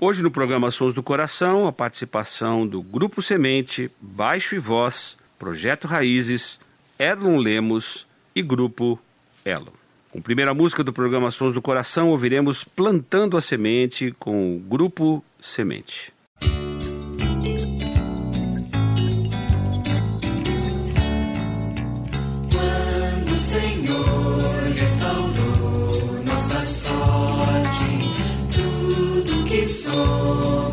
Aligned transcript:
Hoje 0.00 0.22
no 0.22 0.30
programa 0.30 0.70
Sons 0.70 0.94
do 0.94 1.02
Coração, 1.02 1.66
a 1.66 1.72
participação 1.72 2.64
do 2.64 2.80
Grupo 2.80 3.20
Semente, 3.20 3.90
Baixo 4.00 4.54
e 4.54 4.58
Voz, 4.60 5.18
Projeto 5.36 5.88
Raízes, 5.88 6.60
Erlon 6.96 7.36
Lemos 7.38 8.06
e 8.32 8.40
Grupo 8.40 8.96
Elo. 9.44 9.72
Com 10.12 10.20
a 10.20 10.22
primeira 10.22 10.54
música 10.54 10.84
do 10.84 10.92
programa 10.92 11.32
Sons 11.32 11.52
do 11.52 11.60
Coração, 11.60 12.10
ouviremos 12.10 12.62
Plantando 12.62 13.36
a 13.36 13.40
Semente 13.40 14.14
com 14.20 14.56
o 14.56 14.60
Grupo 14.60 15.24
Semente. 15.40 16.12
Tudo 29.88 30.67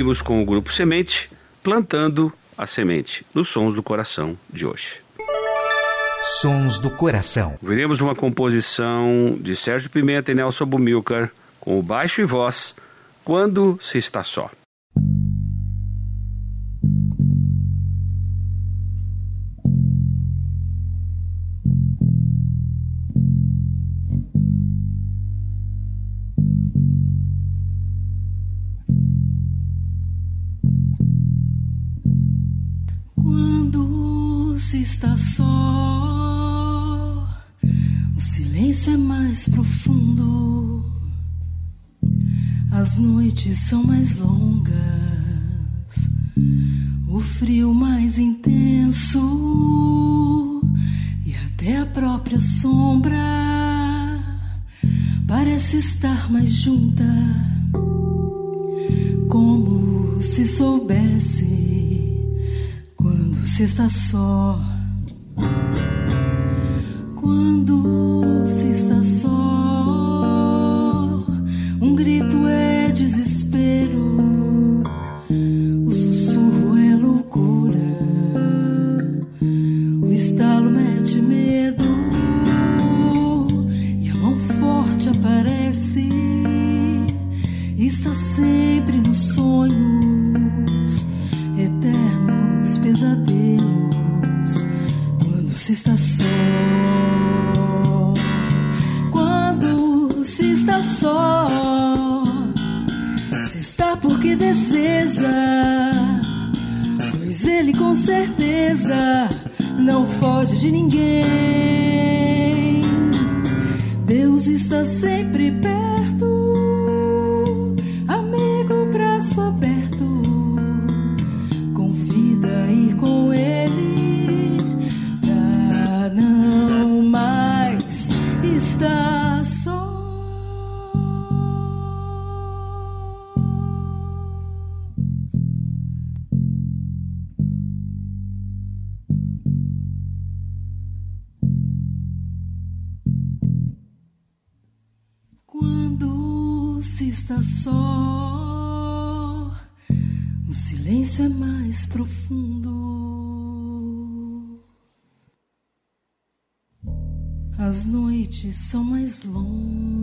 Ouvimos 0.00 0.22
com 0.22 0.40
o 0.40 0.46
Grupo 0.46 0.72
Semente, 0.72 1.30
Plantando 1.62 2.32
a 2.56 2.66
Semente, 2.66 3.22
nos 3.34 3.50
Sons 3.50 3.74
do 3.74 3.82
Coração 3.82 4.34
de 4.48 4.64
hoje. 4.64 5.02
Sons 6.40 6.78
do 6.78 6.88
Coração. 6.96 7.58
Veremos 7.60 8.00
uma 8.00 8.14
composição 8.14 9.36
de 9.38 9.54
Sérgio 9.54 9.90
Pimenta 9.90 10.32
e 10.32 10.34
Nelson 10.34 10.64
Bumilcar 10.64 11.30
com 11.60 11.78
o 11.78 11.82
baixo 11.82 12.22
e 12.22 12.24
voz 12.24 12.74
Quando 13.22 13.78
se 13.82 13.98
está 13.98 14.22
só. 14.22 14.50
Profundo, 39.50 40.84
as 42.72 42.96
noites 42.96 43.58
são 43.58 43.82
mais 43.82 44.16
longas, 44.16 44.74
o 47.08 47.18
frio 47.18 47.74
mais 47.74 48.18
intenso 48.18 49.20
e 51.24 51.34
até 51.46 51.78
a 51.78 51.86
própria 51.86 52.40
sombra 52.40 53.18
parece 55.26 55.78
estar 55.78 56.30
mais 56.30 56.50
junta, 56.50 57.04
como 59.28 60.20
se 60.22 60.44
soubesse 60.46 61.46
quando 62.96 63.44
se 63.46 63.64
está 63.64 63.88
só. 63.88 64.60
Quando 67.30 68.44
se 68.48 68.72
está 68.72 69.00
só, 69.04 69.59
Quando 100.80 101.44
se 103.50 103.58
está 103.58 103.96
só, 103.96 104.24
deseja, 104.34 105.28
pois 107.12 107.44
ele 107.46 107.74
com 107.74 107.94
certeza 107.94 109.28
não 109.78 110.06
foge 110.06 110.56
de 110.56 110.72
ninguém. 110.72 111.20
Deus 114.06 114.46
está 114.46 114.86
sempre 114.86 115.50
perto, 115.50 116.54
amigo, 118.08 118.90
braço 118.90 119.38
aberto. 119.42 119.69
Só, 147.42 147.70
o 150.48 150.52
silêncio 150.52 151.24
é 151.24 151.28
mais 151.28 151.86
profundo. 151.86 152.70
As 157.58 157.86
noites 157.86 158.56
são 158.56 158.82
mais 158.82 159.22
longas, 159.24 159.99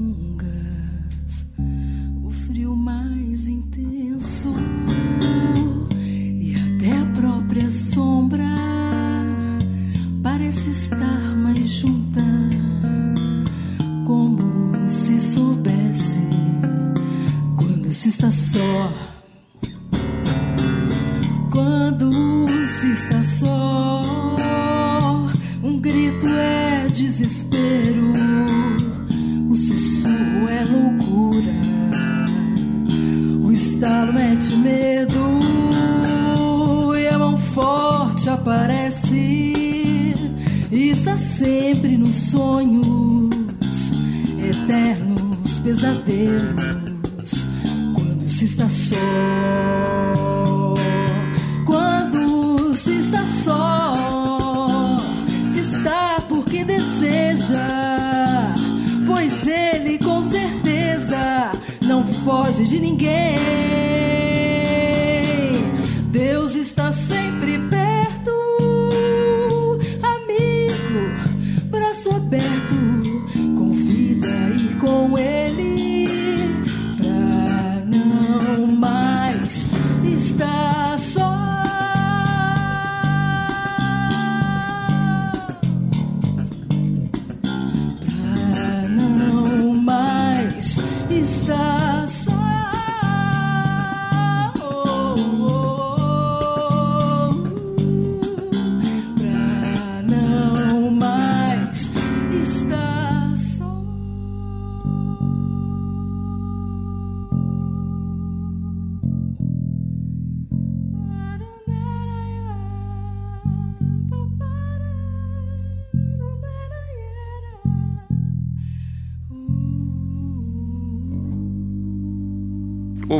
está 18.17 18.31
só. 18.31 18.91
Quando 21.51 22.47
se 22.47 22.91
está 22.91 23.21
só, 23.21 24.01
um 25.63 25.79
grito 25.79 26.25
é 26.25 26.89
desespero, 26.89 28.11
o 29.51 29.55
sussurro 29.55 30.49
é 30.49 30.65
loucura, 30.65 31.53
o 33.45 33.51
estalo 33.51 34.13
mete 34.13 34.55
medo. 34.55 35.39
E 36.99 37.07
a 37.07 37.19
mão 37.19 37.37
forte 37.37 38.29
aparece. 38.29 39.13
E 40.71 40.89
está 40.89 41.15
sempre 41.15 41.97
nos 41.97 42.15
sonhos. 42.31 43.93
Eternos 44.39 45.59
pesadelos 45.59 46.86
está 48.57 48.69
só. 48.69 48.95
Quando 51.63 52.73
se 52.73 52.97
está 52.99 53.23
só, 53.43 53.93
se 55.53 55.59
está 55.59 56.17
porque 56.27 56.65
deseja, 56.65 57.55
pois 59.05 59.45
ele 59.45 59.99
com 59.99 60.23
certeza 60.23 61.51
não 61.83 62.03
foge 62.03 62.63
de 62.63 62.79
ninguém. 62.79 63.96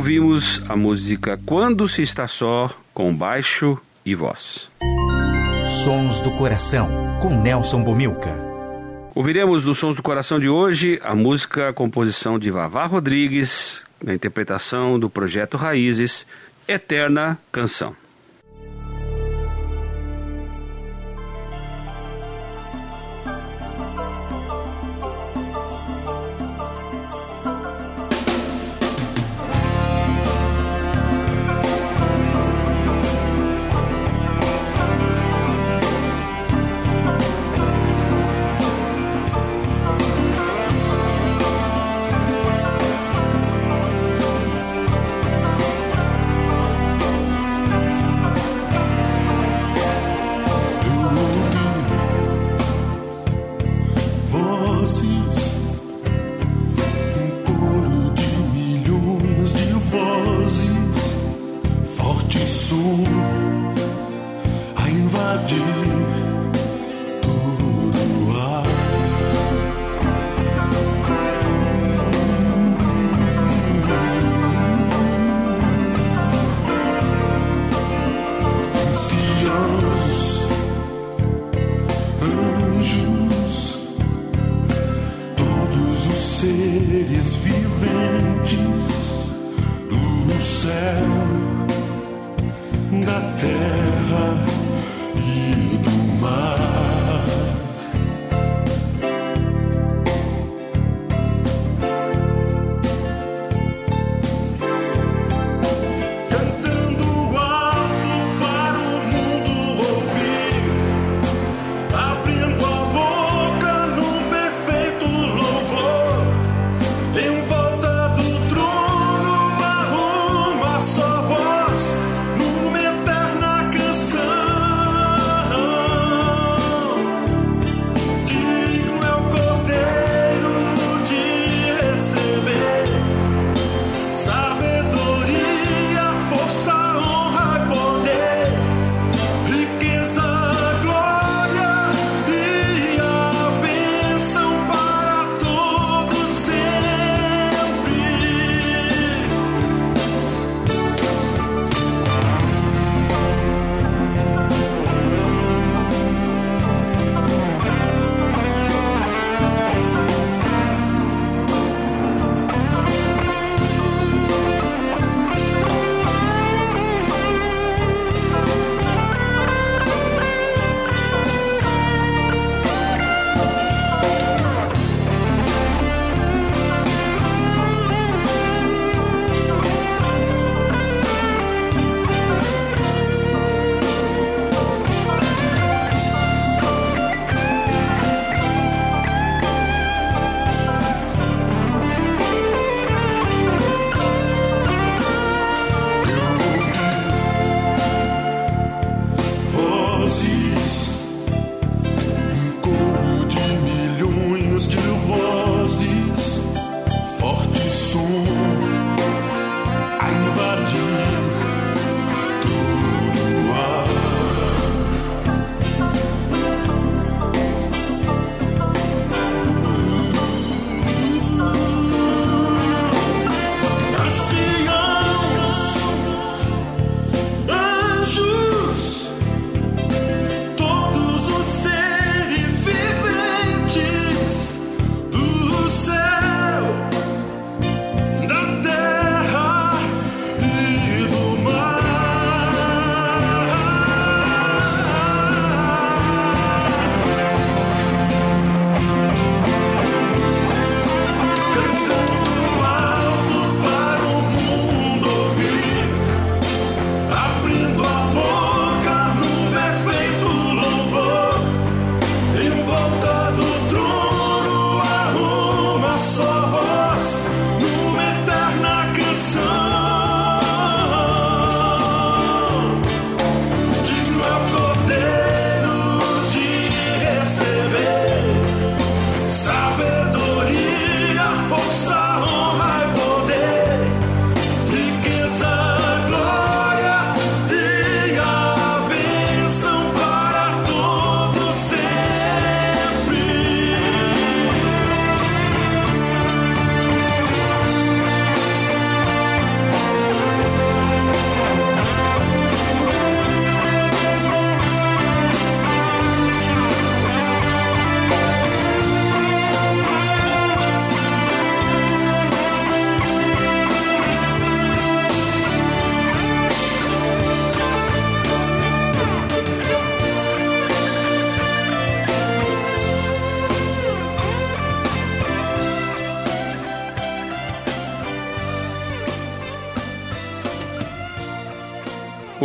Ouvimos 0.08 0.62
a 0.66 0.74
música 0.74 1.38
Quando 1.44 1.86
se 1.86 2.00
está 2.00 2.26
só, 2.26 2.74
com 2.94 3.14
baixo 3.14 3.78
e 4.06 4.14
voz. 4.14 4.70
Sons 5.84 6.20
do 6.20 6.30
Coração, 6.30 6.88
com 7.20 7.42
Nelson 7.42 7.82
Bomilca. 7.82 8.34
Ouviremos 9.14 9.66
nos 9.66 9.76
Sons 9.76 9.96
do 9.96 10.02
Coração 10.02 10.40
de 10.40 10.48
hoje 10.48 10.98
a 11.04 11.14
música 11.14 11.74
composição 11.74 12.38
de 12.38 12.50
Vavá 12.50 12.86
Rodrigues, 12.86 13.84
na 14.02 14.14
interpretação 14.14 14.98
do 14.98 15.10
projeto 15.10 15.58
Raízes, 15.58 16.24
Eterna 16.66 17.38
Canção. 17.52 17.94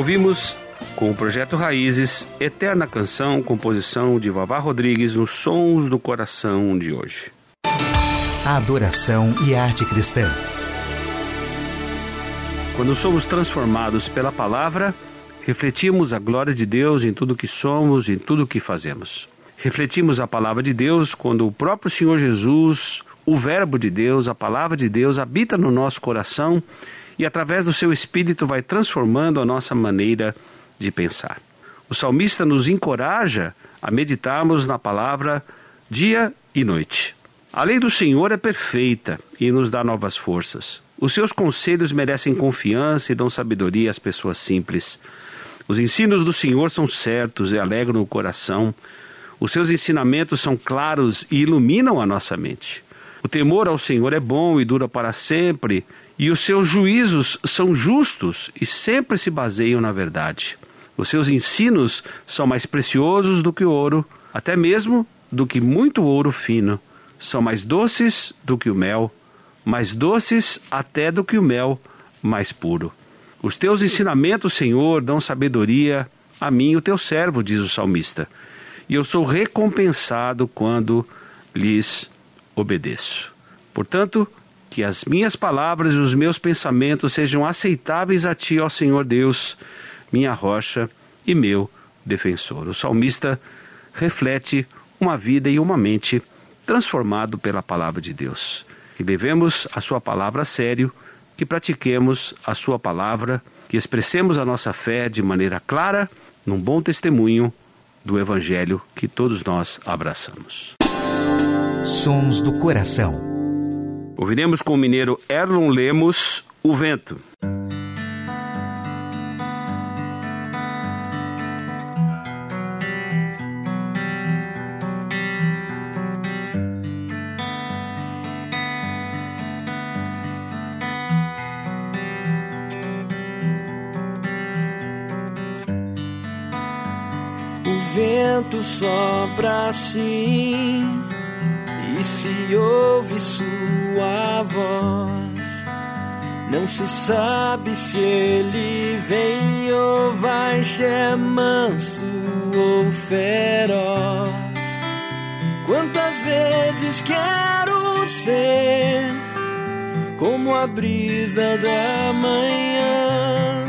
Ouvimos 0.03 0.57
com 0.97 1.11
o 1.11 1.15
projeto 1.15 1.55
Raízes, 1.55 2.27
Eterna 2.37 2.85
Canção, 2.85 3.41
composição 3.41 4.19
de 4.19 4.29
Vavá 4.29 4.59
Rodrigues 4.59 5.15
nos 5.15 5.31
Sons 5.31 5.87
do 5.87 5.97
Coração 5.97 6.77
de 6.77 6.91
hoje. 6.91 7.31
A 8.45 8.57
adoração 8.57 9.33
e 9.47 9.55
arte 9.55 9.85
cristã. 9.85 10.29
Quando 12.75 12.93
somos 12.97 13.23
transformados 13.23 14.09
pela 14.09 14.29
palavra, 14.29 14.93
refletimos 15.45 16.11
a 16.11 16.19
glória 16.19 16.53
de 16.53 16.65
Deus 16.65 17.05
em 17.05 17.13
tudo 17.13 17.33
que 17.33 17.47
somos, 17.47 18.09
em 18.09 18.17
tudo 18.17 18.45
que 18.45 18.59
fazemos. 18.59 19.29
Refletimos 19.55 20.19
a 20.19 20.27
palavra 20.27 20.61
de 20.61 20.73
Deus 20.73 21.15
quando 21.15 21.47
o 21.47 21.51
próprio 21.51 21.89
Senhor 21.89 22.17
Jesus, 22.17 23.01
o 23.25 23.37
Verbo 23.37 23.79
de 23.79 23.89
Deus, 23.89 24.27
a 24.27 24.35
palavra 24.35 24.75
de 24.75 24.89
Deus, 24.89 25.17
habita 25.17 25.57
no 25.57 25.71
nosso 25.71 26.01
coração 26.01 26.61
e 27.17 27.25
através 27.25 27.65
do 27.65 27.73
seu 27.73 27.91
Espírito 27.91 28.45
vai 28.45 28.61
transformando 28.61 29.39
a 29.39 29.45
nossa 29.45 29.75
maneira 29.75 30.35
de 30.79 30.91
pensar. 30.91 31.39
O 31.89 31.93
salmista 31.93 32.45
nos 32.45 32.67
encoraja 32.67 33.53
a 33.81 33.91
meditarmos 33.91 34.65
na 34.65 34.79
palavra 34.79 35.43
dia 35.89 36.33
e 36.55 36.63
noite. 36.63 37.15
A 37.51 37.63
lei 37.63 37.79
do 37.79 37.89
Senhor 37.89 38.31
é 38.31 38.37
perfeita 38.37 39.19
e 39.39 39.51
nos 39.51 39.69
dá 39.69 39.83
novas 39.83 40.17
forças. 40.17 40.81
Os 40.99 41.13
seus 41.13 41.31
conselhos 41.31 41.91
merecem 41.91 42.33
confiança 42.33 43.11
e 43.11 43.15
dão 43.15 43.29
sabedoria 43.29 43.89
às 43.89 43.99
pessoas 43.99 44.37
simples. 44.37 44.99
Os 45.67 45.77
ensinos 45.77 46.23
do 46.23 46.33
Senhor 46.33 46.71
são 46.71 46.87
certos 46.87 47.51
e 47.51 47.59
alegram 47.59 48.01
o 48.01 48.07
coração. 48.07 48.73
Os 49.39 49.51
seus 49.51 49.69
ensinamentos 49.69 50.41
são 50.41 50.57
claros 50.57 51.27
e 51.29 51.41
iluminam 51.41 52.01
a 52.01 52.05
nossa 52.05 52.35
mente. 52.35 52.83
O 53.21 53.27
temor 53.27 53.67
ao 53.67 53.77
Senhor 53.77 54.13
é 54.13 54.19
bom 54.19 54.59
e 54.59 54.65
dura 54.65 54.87
para 54.87 55.13
sempre, 55.13 55.85
e 56.17 56.29
os 56.29 56.39
seus 56.39 56.67
juízos 56.67 57.37
são 57.43 57.73
justos 57.73 58.51
e 58.59 58.65
sempre 58.65 59.17
se 59.17 59.29
baseiam 59.29 59.81
na 59.81 59.91
verdade. 59.91 60.57
Os 60.95 61.09
seus 61.09 61.27
ensinos 61.27 62.03
são 62.27 62.45
mais 62.45 62.65
preciosos 62.65 63.41
do 63.41 63.51
que 63.51 63.65
o 63.65 63.71
ouro, 63.71 64.05
até 64.33 64.55
mesmo 64.55 65.07
do 65.31 65.47
que 65.47 65.59
muito 65.59 66.03
ouro 66.03 66.31
fino. 66.31 66.79
São 67.17 67.41
mais 67.41 67.63
doces 67.63 68.33
do 68.43 68.57
que 68.57 68.69
o 68.69 68.75
mel, 68.75 69.11
mais 69.65 69.93
doces 69.93 70.59
até 70.69 71.11
do 71.11 71.23
que 71.23 71.37
o 71.37 71.41
mel 71.41 71.79
mais 72.21 72.51
puro. 72.51 72.91
Os 73.41 73.57
teus 73.57 73.81
ensinamentos, 73.81 74.53
Senhor, 74.53 75.01
dão 75.01 75.19
sabedoria 75.19 76.07
a 76.39 76.51
mim, 76.51 76.75
o 76.75 76.81
teu 76.81 76.97
servo, 76.97 77.43
diz 77.43 77.59
o 77.59 77.67
salmista, 77.67 78.27
e 78.87 78.95
eu 78.95 79.03
sou 79.03 79.23
recompensado 79.23 80.47
quando 80.47 81.05
lhes 81.55 82.09
obedeço. 82.55 83.31
Portanto, 83.73 84.27
que 84.73 84.83
as 84.83 85.05
minhas 85.05 85.35
palavras 85.35 85.93
e 85.93 85.97
os 85.97 86.15
meus 86.15 86.39
pensamentos 86.39 87.13
sejam 87.13 87.45
aceitáveis 87.45 88.25
a 88.25 88.33
ti, 88.33 88.59
ó 88.59 88.67
Senhor 88.67 89.05
Deus, 89.05 89.55
minha 90.11 90.33
rocha 90.33 90.89
e 91.27 91.35
meu 91.35 91.69
defensor. 92.03 92.67
O 92.67 92.73
salmista 92.73 93.39
reflete 93.93 94.65
uma 94.99 95.15
vida 95.15 95.47
e 95.47 95.59
uma 95.59 95.77
mente 95.77 96.23
transformado 96.65 97.37
pela 97.37 97.61
palavra 97.61 98.01
de 98.01 98.15
Deus. 98.15 98.65
Que 98.95 99.03
levemos 99.03 99.67
a 99.75 99.79
sua 99.79 100.01
palavra 100.01 100.41
a 100.41 100.45
sério, 100.45 100.91
que 101.37 101.45
pratiquemos 101.45 102.33
a 102.43 102.55
sua 102.55 102.79
palavra, 102.79 103.43
que 103.69 103.77
expressemos 103.77 104.39
a 104.39 104.45
nossa 104.45 104.73
fé 104.73 105.07
de 105.07 105.21
maneira 105.21 105.61
clara, 105.67 106.09
num 106.43 106.59
bom 106.59 106.81
testemunho 106.81 107.53
do 108.03 108.19
evangelho 108.19 108.81
que 108.95 109.07
todos 109.07 109.43
nós 109.43 109.79
abraçamos. 109.85 110.73
Sons 111.85 112.41
do 112.41 112.53
coração. 112.53 113.32
Ouviremos 114.17 114.61
com 114.61 114.73
o 114.73 114.77
mineiro 114.77 115.19
Erlon 115.27 115.69
Lemos 115.69 116.43
o 116.63 116.75
vento. 116.75 117.19
vento 137.93 138.63
sopra 138.63 139.69
assim 139.69 141.02
se 142.03 142.55
ouve 142.55 143.19
sua 143.19 144.43
voz. 144.43 145.33
Não 146.51 146.67
se 146.67 146.87
sabe 146.87 147.75
se 147.75 147.97
ele 147.97 148.97
vem 148.97 149.71
ou 149.71 150.13
vai 150.13 150.63
ser 150.63 151.15
manso 151.15 152.05
ou 152.55 152.91
feroz. 152.91 154.31
Quantas 155.65 156.21
vezes 156.21 157.01
quero 157.01 158.07
ser 158.07 159.09
como 160.17 160.53
a 160.53 160.67
brisa 160.67 161.57
da 161.57 162.13
manhã, 162.13 163.65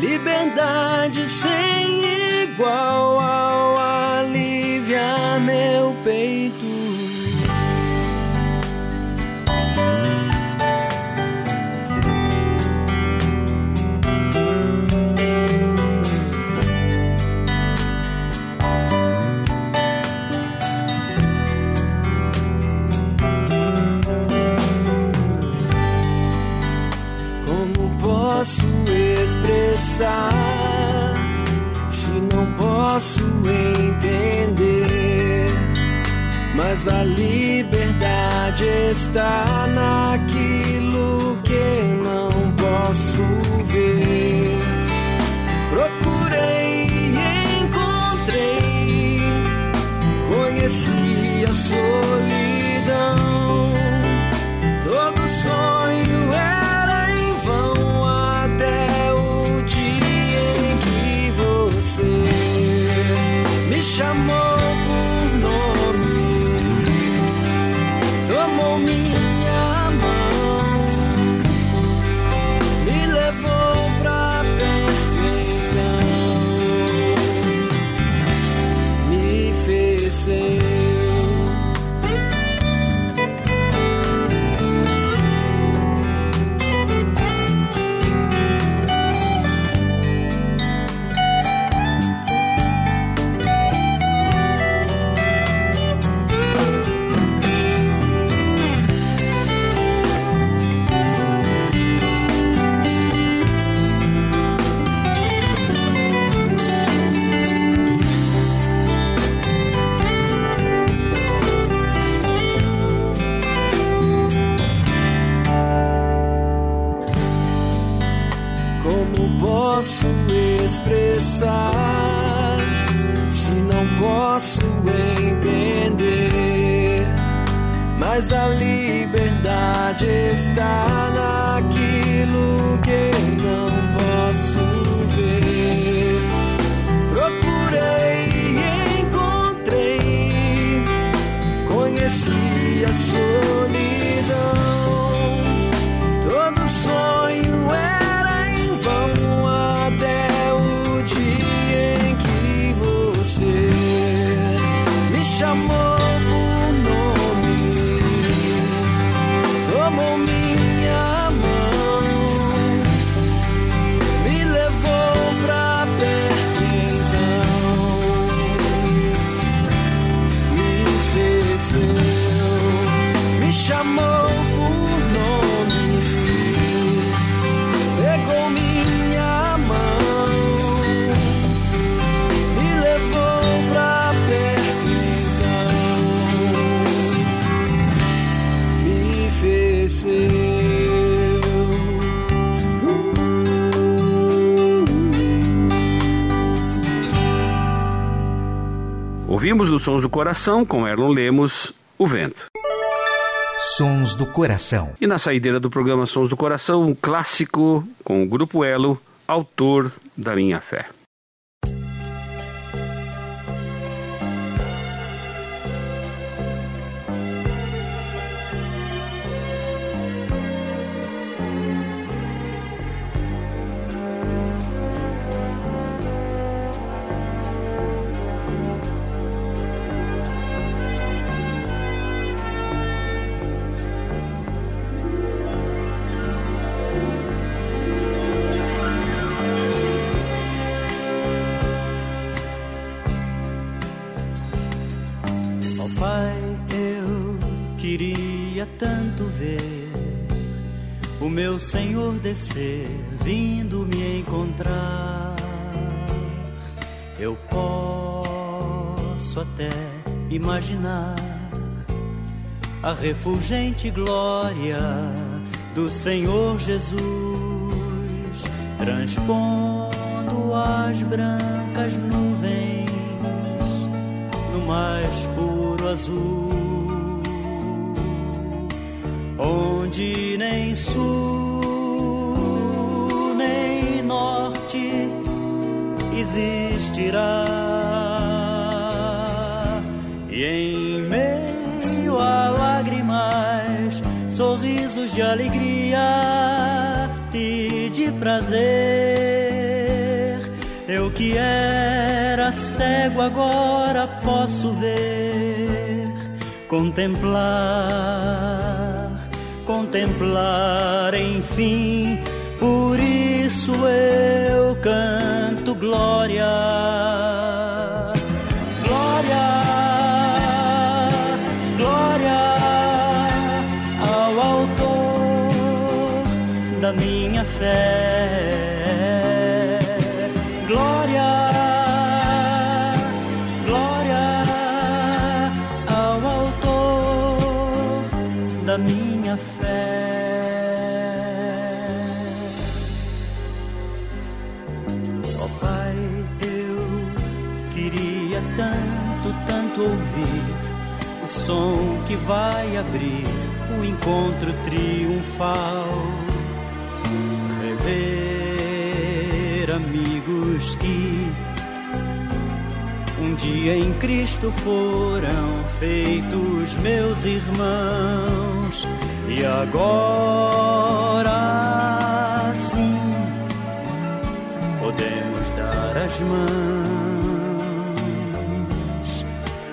liberdade 0.00 1.28
sem 1.28 2.04
igual 2.44 3.20
ao 3.20 3.76
alivia 3.76 5.38
meu 5.40 5.94
peito. 6.02 6.75
Está 39.06 39.68
naquilo 39.68 41.38
que 41.44 41.82
não 42.02 42.30
posso 42.52 43.22
ver. 43.64 44.58
Procurei 45.70 46.86
e 46.90 47.18
encontrei, 47.62 49.20
conheci 50.28 51.44
a 51.48 51.52
solidão, 51.52 52.98
todo 54.86 55.30
sonho 55.30 56.32
é 56.32 56.56
chamou. 63.96 64.55
posso 119.86 120.06
expressar, 120.64 122.58
se 123.30 123.52
não 123.52 123.86
posso 124.00 124.60
entender. 125.22 127.06
Mas 127.96 128.32
a 128.32 128.48
liberdade 128.48 130.06
está 130.34 131.12
naquilo 131.14 132.80
que 132.82 133.12
não 133.40 133.70
posso 133.96 134.58
ver. 135.14 136.18
Procurei 137.12 138.26
e 138.56 139.02
encontrei, 139.02 140.82
conheci 141.68 142.84
a 142.84 142.92
sua. 142.92 143.65
Ouvimos 199.66 199.70
nos 199.70 199.82
Sons 199.82 200.02
do 200.02 200.08
Coração, 200.08 200.64
com 200.64 200.86
Erlon 200.86 201.08
Lemos, 201.08 201.72
O 201.98 202.06
Vento. 202.06 202.46
Sons 203.76 204.14
do 204.14 204.24
Coração. 204.26 204.92
E 205.00 205.08
na 205.08 205.18
saideira 205.18 205.58
do 205.58 205.68
programa 205.68 206.06
Sons 206.06 206.28
do 206.28 206.36
Coração, 206.36 206.84
um 206.84 206.94
clássico 206.94 207.86
com 208.04 208.22
o 208.22 208.28
Grupo 208.28 208.64
Elo, 208.64 209.00
autor 209.26 209.90
da 210.16 210.36
minha 210.36 210.60
fé. 210.60 210.86
Ver 249.38 249.88
o 251.20 251.28
meu 251.28 251.60
Senhor 251.60 252.14
descer, 252.14 252.88
vindo 253.22 253.86
me 253.86 254.20
encontrar. 254.20 255.34
Eu 257.18 257.36
posso 257.50 259.40
até 259.40 259.70
imaginar 260.30 261.16
a 262.82 262.92
refulgente 262.92 263.90
glória 263.90 264.78
do 265.74 265.90
Senhor 265.90 266.58
Jesus, 266.58 267.00
transpondo 268.78 270.54
as 270.54 271.02
brancas 271.02 271.96
nuvens 271.96 272.90
no 274.52 274.66
mais 274.66 275.26
puro 275.34 275.88
azul 275.88 276.55
onde 279.38 280.36
nem 280.38 280.74
sul 280.74 282.04
nem 283.36 284.02
norte 284.02 285.10
existirá. 286.18 287.44
E 290.30 290.44
em 290.44 291.02
meio 291.02 292.18
a 292.18 292.50
lágrimas, 292.50 294.02
sorrisos 294.30 295.12
de 295.14 295.22
alegria 295.22 297.06
e 297.32 297.90
de 297.92 298.10
prazer, 298.12 298.56
eu 300.88 301.10
que 301.10 301.36
era 301.36 302.50
cego 302.52 303.20
agora 303.20 304.08
posso 304.22 304.72
ver, 304.72 306.06
contemplar 306.68 307.96
contemplar, 309.96 311.14
enfim. 311.14 312.18
Por 312.58 312.98
isso 313.00 313.72
eu 313.72 314.76
canto 314.76 315.74
glória. 315.74 317.25
Vai 352.26 352.76
abrir 352.76 353.24
o 353.78 353.84
encontro 353.84 354.52
triunfal. 354.64 355.86
Rever 357.62 359.70
amigos 359.72 360.74
que 360.74 361.28
um 363.20 363.36
dia 363.36 363.76
em 363.76 363.92
Cristo 363.94 364.50
foram 364.50 365.64
feitos 365.78 366.74
meus 366.82 367.24
irmãos 367.24 368.88
e 369.28 369.44
agora 369.44 371.30
sim 372.54 372.98
podemos 374.80 375.48
dar 375.50 375.96
as 375.96 376.18
mãos, 376.20 376.56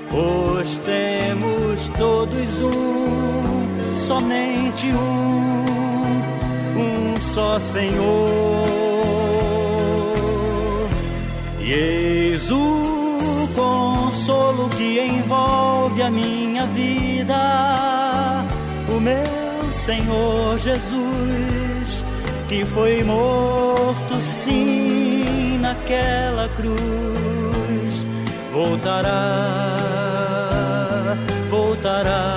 pois 0.10 0.78
temos 0.80 1.23
todos 1.98 2.62
um, 2.62 3.96
somente 4.08 4.88
um, 4.88 5.64
um 6.78 7.16
só 7.34 7.60
Senhor. 7.60 8.64
E 11.60 11.72
eis 11.72 12.52
o 12.52 13.48
consolo 13.56 14.70
que 14.70 15.00
envolve 15.00 16.02
a 16.02 16.10
minha 16.10 16.66
vida, 16.68 18.44
o 18.90 19.00
meu 19.00 19.72
Senhor 19.72 20.58
Jesus, 20.58 22.04
que 22.48 22.66
foi 22.66 23.04
morto 23.04 24.20
sim 24.44 25.58
naquela 25.62 26.50
cruz, 26.50 28.06
voltará 28.52 29.93
voltará, 32.04 32.33